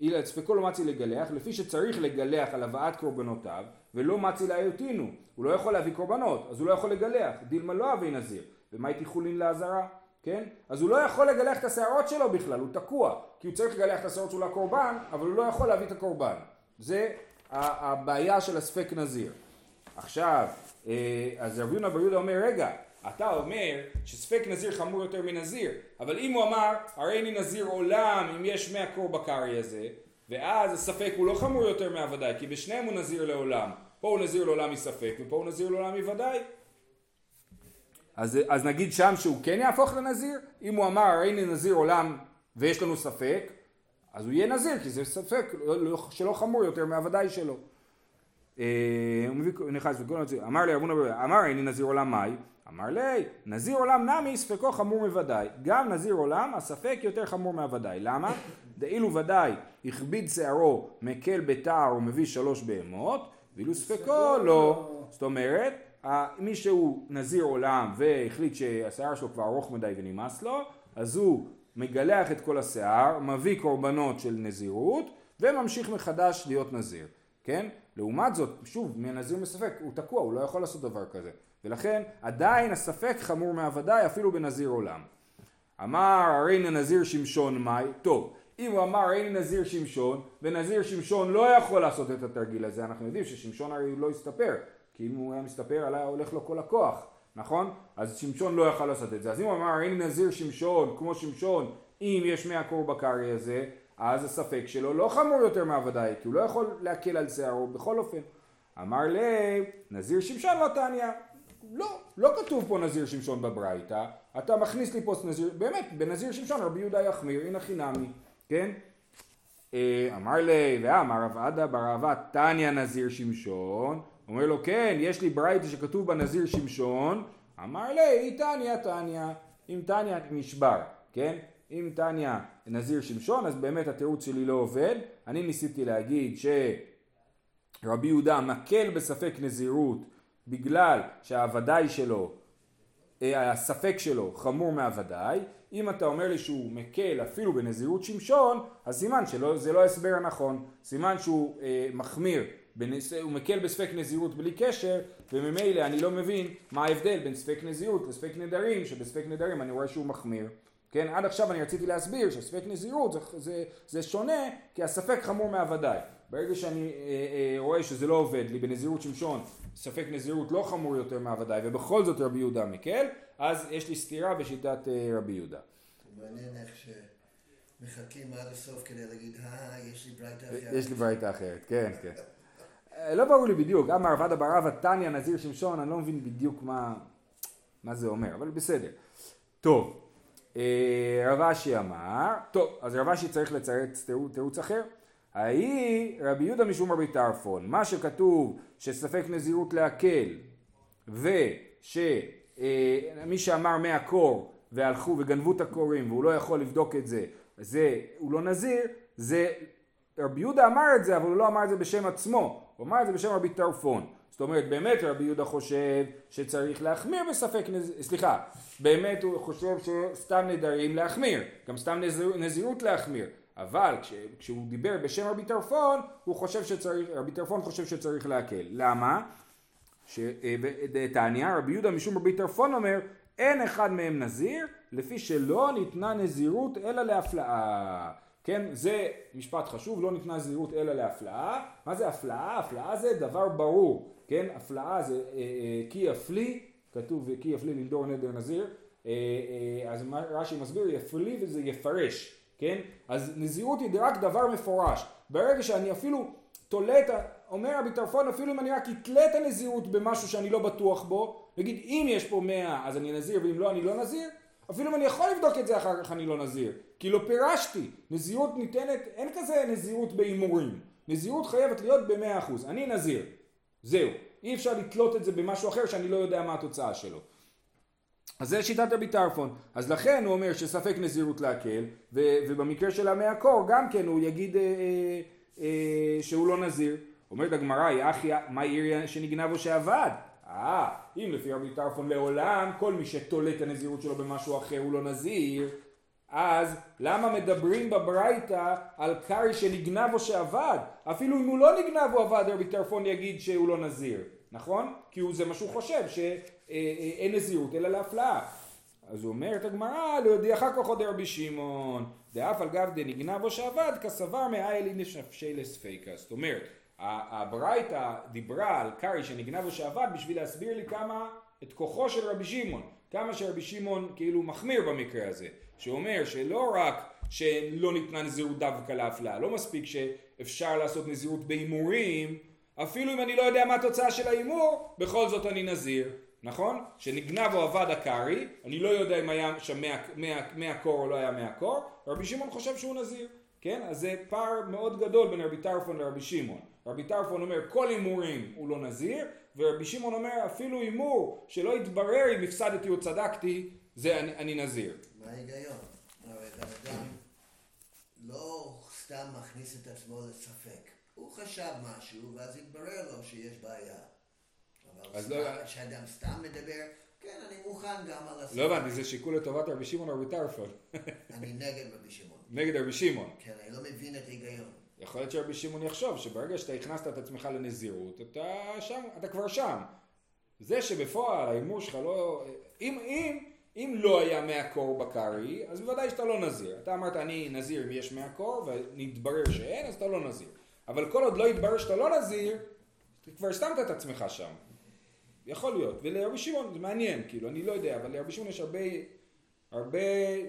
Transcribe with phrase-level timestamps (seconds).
[0.00, 5.44] אילת ספקו לא מצי לגלח, לפי שצריך לגלח על הבאת קורבנותיו, ולא מצי להיותינו, הוא
[5.44, 9.04] לא יכול להביא קורבנות, אז הוא לא יכול לגלח, דילמה לא אבי נזיר, ומה הייתי
[9.04, 9.86] חולין לעזרה,
[10.22, 10.44] כן?
[10.68, 14.00] אז הוא לא יכול לגלח את השערות שלו בכלל, הוא תקוע, כי הוא צריך לגלח
[14.00, 16.34] את השערות שלו לקורבן, אבל הוא לא יכול להביא את הקורבן.
[16.78, 17.12] זה
[17.50, 19.32] הבעיה של הספק נזיר.
[19.96, 20.48] עכשיו,
[20.86, 22.70] אה, אז רבי יונה בר יהודה אומר, רגע,
[23.08, 28.34] אתה אומר שספק נזיר חמור יותר מנזיר, אבל אם הוא אמר, הרי אני נזיר עולם
[28.36, 29.88] אם יש מאה קור בקרי הזה,
[30.28, 33.70] ואז הספק הוא לא חמור יותר מהוודאי, כי בשניהם הוא נזיר לעולם.
[34.00, 36.38] פה הוא נזיר לעולם מספק, ופה הוא נזיר לעולם מוודאי.
[38.16, 40.40] אז, אז נגיד שם שהוא כן יהפוך לנזיר?
[40.62, 42.18] אם הוא אמר הרי אני נזיר עולם
[42.56, 43.52] ויש לנו ספק,
[44.12, 47.56] אז הוא יהיה נזיר, כי זה ספק לא, לא, שלא חמור יותר מהוודאי שלו.
[48.60, 49.26] אה,
[49.58, 52.30] הוא נכנס וכל זה, אמר לי אבונה ברבי, אמר אני נזיר עולם מאי?
[52.68, 55.48] אמר לי, נזיר עולם נמי ספקו חמור מוודאי.
[55.62, 58.00] גם נזיר עולם הספק יותר חמור מהוודאי.
[58.00, 58.34] למה?
[58.78, 59.52] דאילו ודאי
[59.84, 64.90] הכביד שערו מקל בתער ומביא שלוש בהמות, ואילו ספקו לא.
[65.10, 66.04] זאת אומרת,
[66.38, 70.60] מי שהוא נזיר עולם והחליט שהשיער שלו כבר ארוך מדי ונמאס לו,
[70.96, 75.06] אז הוא מגלח את כל השיער, מביא קורבנות של נזירות
[75.40, 77.06] וממשיך מחדש להיות נזיר,
[77.44, 77.68] כן?
[77.98, 81.30] לעומת זאת, שוב, מנזיר מספק, הוא תקוע, הוא לא יכול לעשות דבר כזה.
[81.64, 85.00] ולכן עדיין הספק חמור מהוודאי אפילו בנזיר עולם.
[85.82, 91.46] אמר הרי נזיר שמשון מאי, טוב, אם הוא אמר הרי נזיר שמשון, ונזיר שמשון לא
[91.56, 94.54] יכול לעשות את התרגיל הזה, אנחנו יודעים ששמשון הרי לא הסתפר,
[94.94, 97.06] כי אם הוא היה מסתפר עליי הולך לו כל הכוח,
[97.36, 97.70] נכון?
[97.96, 99.32] אז שמשון לא יכול לעשות את זה.
[99.32, 103.64] אז אם הוא אמר הרי נזיר שמשון, כמו שמשון, אם יש מאה קור בקרי הזה,
[103.98, 107.98] אז הספק שלו לא חמור יותר מהוודאי, כי הוא לא יכול להקל על שערו בכל
[107.98, 108.20] אופן.
[108.80, 111.04] אמר לי, נזיר שמשון לא תעניא.
[111.72, 114.04] לא, לא כתוב פה נזיר שמשון בברייתא,
[114.38, 118.06] אתה מכניס לי פה נזיר, באמת, בנזיר שמשון רבי יהודה יחמיר, הנה חינמי,
[118.48, 118.70] כן?
[119.74, 125.30] אה, אמר לי, ואמר רב עדה ברעבה תניא נזיר שמשון, אומר לו כן, יש לי
[125.30, 127.24] ברייתא שכתוב בה נזיר שמשון,
[127.64, 129.22] אמר לי, תניא תניא,
[129.68, 130.80] אם תניא נשבר,
[131.12, 131.36] כן?
[131.70, 132.30] אם תניא
[132.66, 134.94] נזיר שמשון, אז באמת התירוץ שלי לא עובד,
[135.26, 136.38] אני ניסיתי להגיד
[137.82, 139.98] שרבי יהודה מקל בספק נזירות
[140.48, 142.32] בגלל שהוודאי שלו,
[143.22, 145.40] אה, הספק שלו חמור מהוודאי,
[145.72, 150.66] אם אתה אומר לי שהוא מקל אפילו בנזירות שמשון, אז סימן שזה לא ההסבר הנכון,
[150.84, 152.44] סימן שהוא אה, מחמיר,
[152.76, 155.00] בנס, הוא מקל בספק נזירות בלי קשר,
[155.32, 159.88] וממילא אני לא מבין מה ההבדל בין ספק נזירות לספק נדרים, שבספק נדרים אני רואה
[159.88, 160.48] שהוא מחמיר.
[160.90, 164.42] כן, עד עכשיו אני רציתי להסביר שספק נזירות זה, זה, זה שונה
[164.74, 165.98] כי הספק חמור מהוודאי.
[166.30, 169.44] ברגע שאני אה, אה, רואה שזה לא עובד לי בנזירות שמשון,
[169.76, 173.06] ספק נזירות לא חמור יותר מהוודאי ובכל זאת רבי יהודה מקל,
[173.38, 175.58] אז יש לי סתירה בשיטת אה, רבי יהודה.
[176.16, 176.70] מעניין איך
[177.80, 180.72] מחכים עד הסוף כדי להגיד, אה, יש לי ברייתא אחרת.
[180.72, 182.12] יש לי ברייתא אחרת, כן, כן.
[182.96, 186.62] אה, לא ברור לי בדיוק, אמר עבד אברבה תניא נזיר שמשון, אני לא מבין בדיוק
[186.62, 186.94] מה,
[187.84, 188.90] מה זה אומר, אבל בסדר.
[189.60, 190.07] טוב, אה,
[191.26, 194.82] רב אשי אמר, טוב, אז רב אשי צריך לצרץ תירוץ אחר.
[195.34, 200.28] ההיא רבי יהודה משום רבי טרפון, מה שכתוב שספק נזירות להקל
[201.08, 207.24] ושמי אה, שאמר מהקור והלכו וגנבו את הקורים והוא לא יכול לבדוק את זה,
[207.58, 208.80] זה הוא לא נזיר,
[209.16, 209.52] זה
[210.18, 213.02] רבי יהודה אמר את זה אבל הוא לא אמר את זה בשם עצמו, הוא אמר
[213.02, 214.06] את זה בשם רבי טרפון.
[214.30, 218.38] זאת אומרת באמת רבי יהודה חושב שצריך להחמיר בספק נזירות, סליחה,
[218.80, 224.98] באמת הוא חושב שסתם נדרים להחמיר, גם סתם נזיר, נזירות להחמיר, אבל כש, כשהוא דיבר
[225.02, 228.66] בשם רבי טרפון, הוא חושב שצריך, רבי טרפון חושב שצריך להקל.
[228.70, 229.22] למה?
[230.06, 233.00] שתניא אה, רבי יהודה משום רבי טרפון אומר
[233.38, 238.10] אין אחד מהם נזיר לפי שלא ניתנה נזירות אלא להפלאה.
[238.44, 241.64] כן, זה משפט חשוב, לא ניתנה נזירות אלא להפלאה.
[241.86, 242.58] מה זה הפלאה?
[242.58, 244.46] הפלאה זה דבר ברור, כן?
[244.54, 246.60] הפלאה זה אה, אה, כי יפלי,
[246.92, 248.66] כתוב כי יפלי לנדור נדר נזיר,
[249.06, 249.12] אה,
[249.88, 252.78] אז רש"י מסביר יפלי וזה יפרש, כן?
[253.08, 255.04] אז נזירות היא רק דבר מפורש.
[255.30, 256.30] ברגע שאני אפילו
[256.68, 257.22] תולה את ה...
[257.50, 261.42] אומר רבי טרפון אפילו אם אני רק אתלה את הנזירות במשהו שאני לא בטוח בו,
[261.58, 264.28] נגיד אם יש פה מאה אז אני נזיר ואם לא אני לא נזיר,
[264.70, 267.90] אפילו אם אני יכול לבדוק את זה אחר כך אני לא נזיר, כי לא פירשתי,
[268.10, 273.22] נזירות ניתנת, אין כזה נזירות בהימורים, נזירות חייבת להיות במאה אחוז, אני נזיר,
[273.82, 274.10] זהו,
[274.42, 277.20] אי אפשר לתלות את זה במשהו אחר שאני לא יודע מה התוצאה שלו.
[278.38, 283.34] אז זה שיטת רבי טרפון, אז לכן הוא אומר שספק נזירות להקל, ובמקרה של המאה
[283.34, 285.20] קור גם כן הוא יגיד אה, אה,
[285.60, 286.96] אה, שהוא לא נזיר.
[287.30, 290.10] אומרת הגמרא, יחי, מה עיר שנגנב או שעבד?
[290.46, 294.92] אה, אם לפי רבי טרפון לעולם, כל מי שתולה את הנזירות שלו במשהו אחר הוא
[294.92, 295.68] לא נזיר,
[296.30, 300.78] אז למה מדברים בברייתא על קרעי שנגנב או שעבד?
[301.04, 304.20] אפילו אם הוא לא נגנב או עבד, רבי טרפון יגיד שהוא לא נזיר,
[304.52, 304.94] נכון?
[305.10, 308.40] כי הוא זה מה שהוא חושב, שאין נזירות אלא להפלאה.
[309.08, 313.50] אז הוא אומר את הגמרא, לא כך עוד רבי שמעון, דאף על גב דנגנב או
[313.50, 316.10] שעבד, כסבר מאיילי נשפשי לספיקה.
[316.16, 316.62] זאת אומרת,
[316.98, 321.28] הברייתא דיברה על קרעי שנגנב או שעבד בשביל להסביר לי כמה,
[321.62, 327.14] את כוחו של רבי שמעון, כמה שרבי שמעון כאילו מחמיר במקרה הזה, שאומר שלא רק
[327.30, 332.38] שלא ניתנה נזירות דווקא להפלאה, לא מספיק שאפשר לעשות נזירות בהימורים,
[332.74, 336.10] אפילו אם אני לא יודע מה התוצאה של ההימור, בכל זאת אני נזיר,
[336.42, 336.84] נכון?
[336.98, 339.80] שנגנב או עבד הקרעי, אני לא יודע אם היה שם
[340.56, 343.28] מאה קור או לא היה מאה קור, רבי שמעון חושב שהוא נזיר,
[343.60, 343.80] כן?
[343.88, 346.60] אז זה פער מאוד גדול בין רבי טרפון לרבי שמעון.
[346.86, 349.26] רבי טרפון אומר כל הימורים הוא לא נזיר,
[349.58, 354.96] ורבי שמעון אומר אפילו הימור שלא יתברר אם הפסדתי או צדקתי, זה אני, אני נזיר.
[355.18, 355.78] מה ההיגיון?
[356.24, 357.06] הרי אדם
[358.26, 360.90] לא סתם מכניס את עצמו לספק.
[361.14, 363.98] הוא חשב משהו ואז התברר לו שיש בעיה.
[365.12, 365.64] אבל סתם, לא...
[365.64, 366.84] כשאדם סתם מדבר,
[367.20, 368.56] כן, אני מוכן גם על הספק.
[368.56, 370.70] לא הבנתי, זה שיקול לטובת רבי שמעון או רבי טרפון.
[371.30, 372.40] אני נגד רבי שמעון.
[372.50, 373.30] נגד רבי שמעון.
[373.38, 374.72] כן, אני לא מבין את ההיגיון.
[375.00, 379.48] יכול להיות שרבי שמעון יחשוב שברגע שאתה הכנסת את עצמך לנזירות, אתה שם, אתה כבר
[379.48, 379.78] שם.
[380.60, 382.44] זה שבפועל ההימור שלך לא...
[382.80, 383.38] אם, אם,
[383.76, 386.78] אם לא היה מהקור בקרי, אז בוודאי שאתה לא נזיר.
[386.82, 390.48] אתה אמרת אני נזיר אם יש מהקור, ונתברר שאין, אז אתה לא נזיר.
[390.88, 392.58] אבל כל עוד לא יתברר שאתה לא נזיר,
[393.36, 394.50] כבר שמת את עצמך שם.
[395.46, 395.98] יכול להיות.
[396.02, 398.78] ולרבי שמעון זה מעניין, כאילו, אני לא יודע, אבל לרבי שמעון יש הרבה,
[399.70, 399.98] הרבה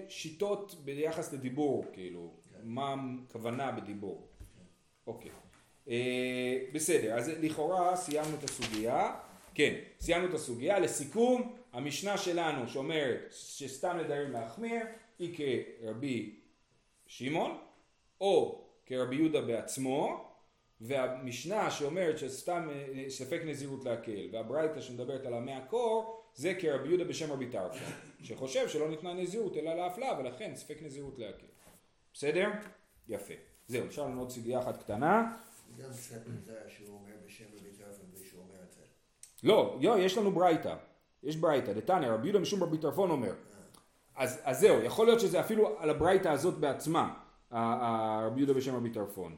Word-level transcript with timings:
שיטות 0.08 0.74
ביחס 0.84 1.32
לדיבור, 1.32 1.84
כאילו, 1.92 2.34
מה 2.62 2.94
הכוונה 3.28 3.72
בדיבור. 3.72 4.29
אוקיי. 5.10 5.30
אה, 5.88 6.58
בסדר, 6.72 7.14
אז 7.14 7.28
לכאורה 7.28 7.96
סיימנו 7.96 8.36
את 8.38 8.44
הסוגיה. 8.44 9.14
כן, 9.54 9.74
סיימנו 10.00 10.28
את 10.28 10.34
הסוגיה. 10.34 10.78
לסיכום, 10.78 11.56
המשנה 11.72 12.18
שלנו 12.18 12.68
שאומרת 12.68 13.20
שסתם 13.30 13.96
נדרים 14.04 14.30
להחמיר 14.30 14.82
היא 15.18 15.34
כרבי 15.36 16.40
שמעון 17.06 17.58
או 18.20 18.64
כרבי 18.86 19.16
יהודה 19.16 19.40
בעצמו 19.40 20.26
והמשנה 20.80 21.70
שאומרת 21.70 22.18
שסתם 22.18 22.68
אה, 22.72 23.04
ספק 23.10 23.40
נזירות 23.44 23.84
להקל 23.84 24.28
והברייתא 24.32 24.80
שמדברת 24.80 25.26
על 25.26 25.34
המאה 25.34 25.60
קור 25.66 26.22
זה 26.34 26.54
כרבי 26.54 26.88
יהודה 26.88 27.04
בשם 27.04 27.32
רבי 27.32 27.46
טרפון 27.46 27.92
שחושב 28.22 28.68
שלא 28.68 28.90
ניתנה 28.90 29.14
נזירות 29.14 29.56
אלא 29.56 29.74
להפלאה 29.74 30.18
ולכן 30.18 30.52
ספק 30.54 30.82
נזירות 30.82 31.18
להקל 31.18 31.46
בסדר? 32.14 32.48
יפה 33.08 33.49
זהו, 33.70 33.86
נשאר 33.86 34.04
לנו 34.04 34.20
עוד 34.20 34.30
סוגיה 34.30 34.60
אחת 34.60 34.82
קטנה. 34.82 35.32
גם 35.78 35.92
ספר 35.92 36.30
זה 36.44 36.52
שהוא 36.68 36.88
אומר 36.88 37.12
בשם 37.26 37.44
רבי 37.58 37.70
טרפון 37.78 38.06
בלי 38.14 38.24
שהוא 38.24 38.42
אומר 38.42 38.62
את 38.68 38.72
זה. 38.72 38.80
לא, 39.42 39.78
יו, 39.80 39.98
יש 39.98 40.18
לנו 40.18 40.32
ברייתא. 40.32 40.74
יש 41.22 41.36
ברייתא, 41.36 41.72
דתניא, 41.72 42.08
רבי 42.08 42.26
יהודה 42.26 42.38
משום 42.38 42.62
רבי 42.62 42.78
טרפון 42.78 43.10
אומר. 43.10 43.32
אז, 44.16 44.40
אז 44.44 44.60
זהו, 44.60 44.82
יכול 44.82 45.06
להיות 45.06 45.20
שזה 45.20 45.40
אפילו 45.40 45.78
על 45.78 45.90
הברייתא 45.90 46.28
הזאת 46.28 46.58
בעצמה, 46.58 47.14
רבי 47.52 48.40
יהודה 48.40 48.54
בשם 48.54 48.76
רבי 48.76 48.90
טרפון. 48.90 49.36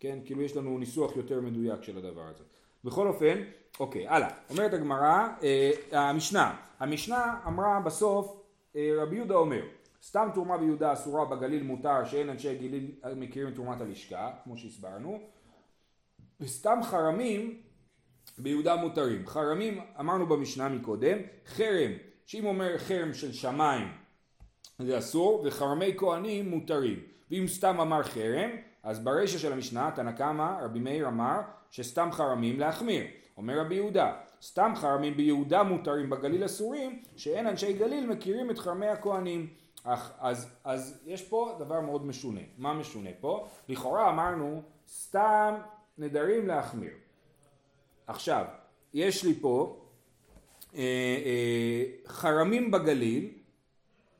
כן, 0.00 0.18
כאילו 0.24 0.42
יש 0.42 0.56
לנו 0.56 0.78
ניסוח 0.78 1.16
יותר 1.16 1.40
מדויק 1.40 1.82
של 1.82 1.98
הדבר 1.98 2.22
הזה. 2.22 2.44
בכל 2.84 3.08
אופן, 3.08 3.42
אוקיי, 3.80 4.08
הלאה. 4.08 4.28
אומרת 4.50 4.72
הגמרא, 4.74 5.28
אה, 5.42 5.70
המשנה, 5.92 6.56
המשנה 6.78 7.40
אמרה 7.46 7.80
בסוף, 7.80 8.40
אה, 8.76 8.90
רבי 8.96 9.16
יהודה 9.16 9.34
אומר, 9.34 9.62
סתם 10.06 10.28
תרומה 10.34 10.58
ביהודה 10.58 10.92
אסורה 10.92 11.24
בגליל 11.24 11.62
מותר 11.62 12.04
שאין 12.04 12.30
אנשי 12.30 12.58
גליל 12.58 12.90
מכירים 13.16 13.48
את 13.48 13.54
תרומת 13.54 13.80
הלשכה 13.80 14.32
כמו 14.44 14.56
שהסברנו 14.56 15.20
וסתם 16.40 16.78
חרמים 16.82 17.62
ביהודה 18.38 18.76
מותרים 18.76 19.26
חרמים 19.26 19.80
אמרנו 20.00 20.26
במשנה 20.26 20.68
מקודם 20.68 21.18
חרם 21.46 21.90
שאם 22.26 22.46
אומר 22.46 22.78
חרם 22.78 23.14
של 23.14 23.32
שמיים 23.32 23.88
זה 24.78 24.98
אסור, 24.98 25.44
וחרמי 25.46 25.94
כהנים 25.96 26.50
מותרים. 26.50 27.00
ואם 27.30 27.44
סתם 27.48 27.80
אמר 27.80 28.02
חרם, 28.02 28.50
אז 28.82 28.98
ברישא 28.98 29.38
של 29.38 29.52
המשנה, 29.52 29.90
תנא 29.94 30.12
קמא, 30.12 30.56
רבי 30.62 30.78
מאיר 30.78 31.08
אמר, 31.08 31.40
שסתם 31.70 32.08
חרמים 32.12 32.60
להחמיר. 32.60 33.04
אומר 33.36 33.60
רבי 33.60 33.74
יהודה, 33.74 34.12
סתם 34.42 34.72
חרמים 34.76 35.16
ביהודה 35.16 35.62
מותרים, 35.62 36.10
בגליל 36.10 36.44
אסורים, 36.44 37.02
שאין 37.16 37.46
אנשי 37.46 37.72
גליל 37.72 38.06
מכירים 38.06 38.50
את 38.50 38.58
חרמי 38.58 38.86
הכהנים. 38.86 39.63
אך, 39.84 40.12
אז, 40.18 40.48
אז 40.64 41.02
יש 41.06 41.22
פה 41.22 41.56
דבר 41.58 41.80
מאוד 41.80 42.06
משונה. 42.06 42.40
מה 42.58 42.74
משונה 42.74 43.10
פה? 43.20 43.48
לכאורה 43.68 44.10
אמרנו, 44.10 44.62
סתם 44.88 45.54
נדרים 45.98 46.46
להחמיר. 46.46 46.92
עכשיו, 48.06 48.44
יש 48.94 49.24
לי 49.24 49.34
פה 49.40 49.80
אה, 50.74 50.80
אה, 51.24 51.84
חרמים 52.06 52.70
בגליל, 52.70 53.30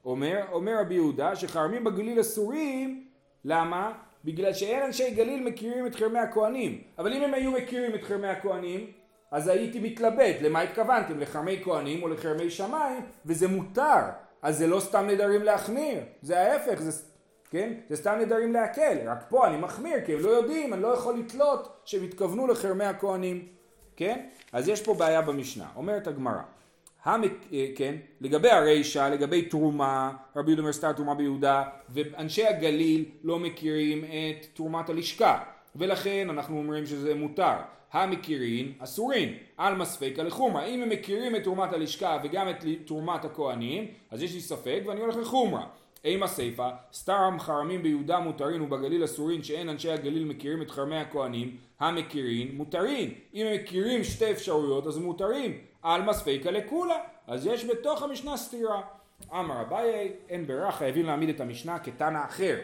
אומר, 0.05 0.44
אומר 0.53 0.81
רבי 0.81 0.94
יהודה 0.94 1.37
שחרמים 1.37 1.85
בגליל 1.85 2.20
אסורים, 2.20 3.09
למה? 3.44 3.92
בגלל 4.24 4.53
שאין 4.53 4.83
אנשי 4.83 5.14
גליל 5.14 5.44
מכירים 5.44 5.87
את 5.87 5.94
חרמי 5.94 6.18
הכהנים. 6.18 6.83
אבל 6.98 7.12
אם 7.12 7.22
הם 7.22 7.35
היו 7.35 7.53
מכירים 7.53 7.94
את 7.94 8.03
חרמי 8.03 8.29
הכהנים, 8.29 8.92
אז 9.31 9.48
הייתי 9.48 9.81
מתלבט, 9.81 10.37
למה 10.40 10.61
התכוונתם? 10.61 11.20
לחרמי 11.20 11.61
כהנים 11.64 12.03
או 12.03 12.09
לחרמי 12.09 12.50
שמיים, 12.50 13.03
וזה 13.27 13.48
מותר. 13.48 14.00
אז 14.45 14.59
זה 14.59 14.67
לא 14.67 14.81
סתם 14.81 15.07
נדרים 15.07 15.43
להחמיר, 15.43 15.99
זה 16.23 16.41
ההפך, 16.41 16.83
זה, 16.83 17.03
כן? 17.51 17.73
זה 17.89 17.97
סתם 17.97 18.17
נדרים 18.21 18.53
להקל. 18.53 18.99
רק 19.07 19.25
פה 19.29 19.47
אני 19.47 19.57
מחמיר, 19.57 19.97
כי 20.07 20.13
הם 20.13 20.21
לא 20.21 20.29
יודעים, 20.29 20.75
אני 20.75 20.83
לא 20.83 20.89
יכול 20.89 21.19
לתלות 21.19 21.81
שהם 21.85 22.03
התכוונו 22.05 22.47
לחרמי 22.47 22.85
הכהנים. 22.85 23.47
כן? 23.97 24.27
אז 24.53 24.69
יש 24.69 24.83
פה 24.83 24.95
בעיה 24.95 25.23
במשנה. 25.23 25.67
אומרת 25.77 26.07
הגמרא, 26.07 26.41
המק... 27.05 27.33
אה, 27.53 27.67
כן, 27.77 27.95
לגבי 28.21 28.51
הרישא, 28.51 29.09
לגבי 29.13 29.43
תרומה, 29.43 30.13
רבי 30.37 30.51
יהודה 30.51 30.63
אומר 30.63 30.73
סתם 30.73 30.93
תרומה 30.93 31.15
ביהודה, 31.15 31.63
ואנשי 31.89 32.47
הגליל 32.47 33.05
לא 33.23 33.39
מכירים 33.39 34.05
את 34.05 34.47
תרומת 34.55 34.89
הלשכה, 34.89 35.43
ולכן 35.77 36.31
אנחנו 36.31 36.59
אומרים 36.59 36.87
שזה 36.87 37.15
מותר. 37.15 37.57
המכירין 37.95 38.73
אסורין, 38.79 39.35
על 39.57 39.75
מספקה 39.75 40.23
לחומרה. 40.23 40.65
אם 40.65 40.83
הם 40.83 40.89
מכירים 40.89 41.37
את 41.37 41.43
תרומת 41.43 41.73
הלשכה 41.73 42.19
וגם 42.25 42.49
את 42.49 42.65
תרומת 42.87 43.25
הכהנים, 43.25 43.87
אז 44.11 44.23
יש 44.23 44.35
לי 44.35 44.41
ספק 44.41 44.83
ואני 44.87 45.01
הולך 45.01 45.17
לחומרה. 45.17 45.67
אימה 46.05 46.27
סיפה, 46.27 46.69
סתם 46.93 47.37
חרמים 47.39 47.83
ביהודה 47.83 48.19
מותרין 48.19 48.63
ובגליל 48.63 49.05
אסורין 49.05 49.43
שאין 49.43 49.69
אנשי 49.69 49.91
הגליל 49.91 50.25
מכירים 50.25 50.63
את 50.63 50.71
חרמי 50.71 50.97
הכהנים, 50.97 51.57
המכירין 51.81 52.57
מותרין. 52.57 53.15
אם 53.35 53.47
הם 53.47 53.55
מכירים 53.55 54.05
שתי 54.05 54.31
אפשרויות 54.31 54.87
אז 54.87 54.99
מותרים, 54.99 55.59
על 55.83 56.03
מספיקה 56.03 56.51
לכולה. 56.51 56.99
אז 57.27 57.47
יש 57.47 57.65
בתוך 57.65 58.03
המשנה 58.03 58.37
סתירה. 58.37 58.83
אמר 59.33 59.61
אביי, 59.61 60.13
אין 60.29 60.47
ברירה, 60.47 60.73
חייבים 60.73 61.07
להעמיד 61.07 61.29
את 61.29 61.41
המשנה 61.41 61.79
כתנא 61.79 62.25
אחר. 62.25 62.57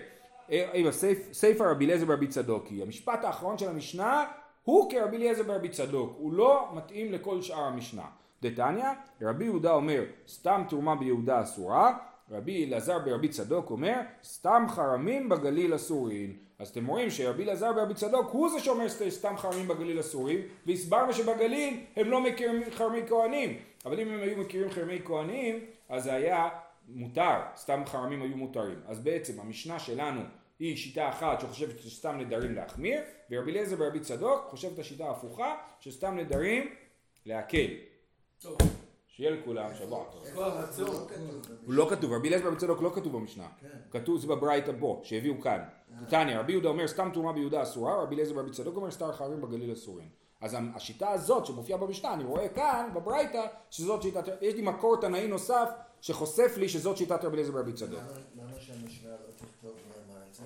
אימה 0.50 0.90
סיפה 1.32 1.70
רבי 1.70 1.84
אליעזר 1.84 2.06
ברבי 2.06 2.26
צדוקי. 2.26 2.82
המשפט 2.82 3.24
האחרון 3.24 3.58
של 3.58 3.68
המשנה 3.68 4.24
הוא 4.62 4.90
כרבי 4.90 5.16
אליעזר 5.16 5.42
ברבי 5.42 5.68
צדוק, 5.68 6.14
הוא 6.18 6.32
לא 6.32 6.68
מתאים 6.74 7.12
לכל 7.12 7.42
שאר 7.42 7.64
המשנה. 7.64 8.04
דתניא, 8.42 8.88
רבי 9.22 9.44
יהודה 9.44 9.72
אומר, 9.72 10.02
סתם 10.28 10.62
תרומה 10.68 10.96
ביהודה 10.96 11.42
אסורה, 11.42 11.98
רבי 12.30 12.64
אלעזר 12.64 12.98
ברבי 12.98 13.28
צדוק 13.28 13.70
אומר, 13.70 14.00
סתם 14.24 14.66
חרמים 14.68 15.28
בגליל 15.28 15.74
אסורים. 15.74 16.36
אז 16.58 16.68
אתם 16.68 16.86
רואים 16.86 17.10
שרבי 17.10 17.44
אלעזר 17.44 17.72
ברבי 17.72 17.94
צדוק 17.94 18.30
הוא 18.30 18.48
זה 18.50 18.60
שאומר 18.60 18.88
סתם 18.88 19.36
חרמים 19.36 19.68
בגליל 19.68 20.00
אסורים, 20.00 20.40
והסברנו 20.66 21.12
שבגליל 21.12 21.80
הם 21.96 22.10
לא 22.10 22.20
מכירים 22.20 22.62
חרמי 22.70 23.00
כהנים. 23.08 23.58
אבל 23.86 24.00
אם 24.00 24.08
הם 24.08 24.20
היו 24.20 24.36
מכירים 24.36 24.70
חרמי 24.70 24.98
כהנים, 25.04 25.58
אז 25.88 26.04
זה 26.04 26.12
היה 26.12 26.48
מותר, 26.88 27.40
סתם 27.56 27.82
חרמים 27.86 28.22
היו 28.22 28.36
מותרים. 28.36 28.78
אז 28.86 29.00
בעצם 29.00 29.40
המשנה 29.40 29.78
שלנו 29.78 30.20
היא 30.60 30.76
שיטה 30.76 31.08
אחת 31.08 31.40
שחושבת 31.40 31.78
שסתם 31.78 32.18
נדרים 32.18 32.54
להחמיר, 32.54 33.00
ורבי 33.30 33.50
אליעזר 33.50 33.76
ורבי 33.78 34.00
צדוק 34.00 34.44
חושב 34.50 34.72
את 34.72 34.78
השיטה 34.78 35.04
ההפוכה, 35.04 35.54
שסתם 35.80 36.16
נדרים 36.16 36.74
להקל. 37.26 37.66
שיהיה 39.08 39.30
לכולם 39.30 39.74
שבוע 39.74 40.04
טוב. 40.12 40.38
הוא 41.66 41.74
לא 41.74 41.86
כתוב, 41.90 42.12
רבי 42.12 42.28
אליעזר 42.28 42.44
ורבי 42.46 42.56
צדוק 42.56 42.82
לא 42.82 42.90
כתוב 42.94 43.12
במשנה. 43.12 43.46
כן. 43.60 43.68
כתוב 43.90 44.20
זה 44.20 44.26
בברייתא 44.26 44.72
בו, 44.72 45.00
שהביאו 45.04 45.40
כאן. 45.40 45.62
תניא, 46.08 46.38
רבי 46.38 46.52
יהודה 46.52 46.68
אומר 46.68 46.88
סתם 46.88 47.10
תרומה 47.12 47.32
ביהודה 47.32 47.62
אסורה, 47.62 48.02
רבי 48.02 48.14
אליעזר 48.14 48.36
ורבי 48.36 48.50
צדוק 48.50 48.76
אומר 48.76 48.90
סתם 48.90 49.12
חרים 49.12 49.40
בגליל 49.40 49.72
אסורים. 49.72 50.08
אז 50.40 50.56
השיטה 50.74 51.10
הזאת 51.10 51.46
שמופיעה 51.46 51.78
במשנה, 51.78 52.14
אני 52.14 52.24
רואה 52.24 52.48
כאן, 52.48 52.90
בברייתא, 52.94 53.46
שזאת 53.70 54.02
שיטת, 54.02 54.24
יש 54.40 54.54
לי 54.54 54.62
מקור 54.62 55.00
תנאי 55.00 55.28
נוסף 55.28 55.70
שחושף 56.00 56.54
לי 56.56 56.68
שזאת 56.68 56.96
שיטת 56.96 57.24
רבי 57.24 57.34
אליעזר 57.34 57.54
ורבי 57.54 57.72
צדוק. 57.72 58.00
למה 58.36 58.60
שהמשנה 58.60 59.10
לא 59.10 59.16
תכתוב 59.16 59.29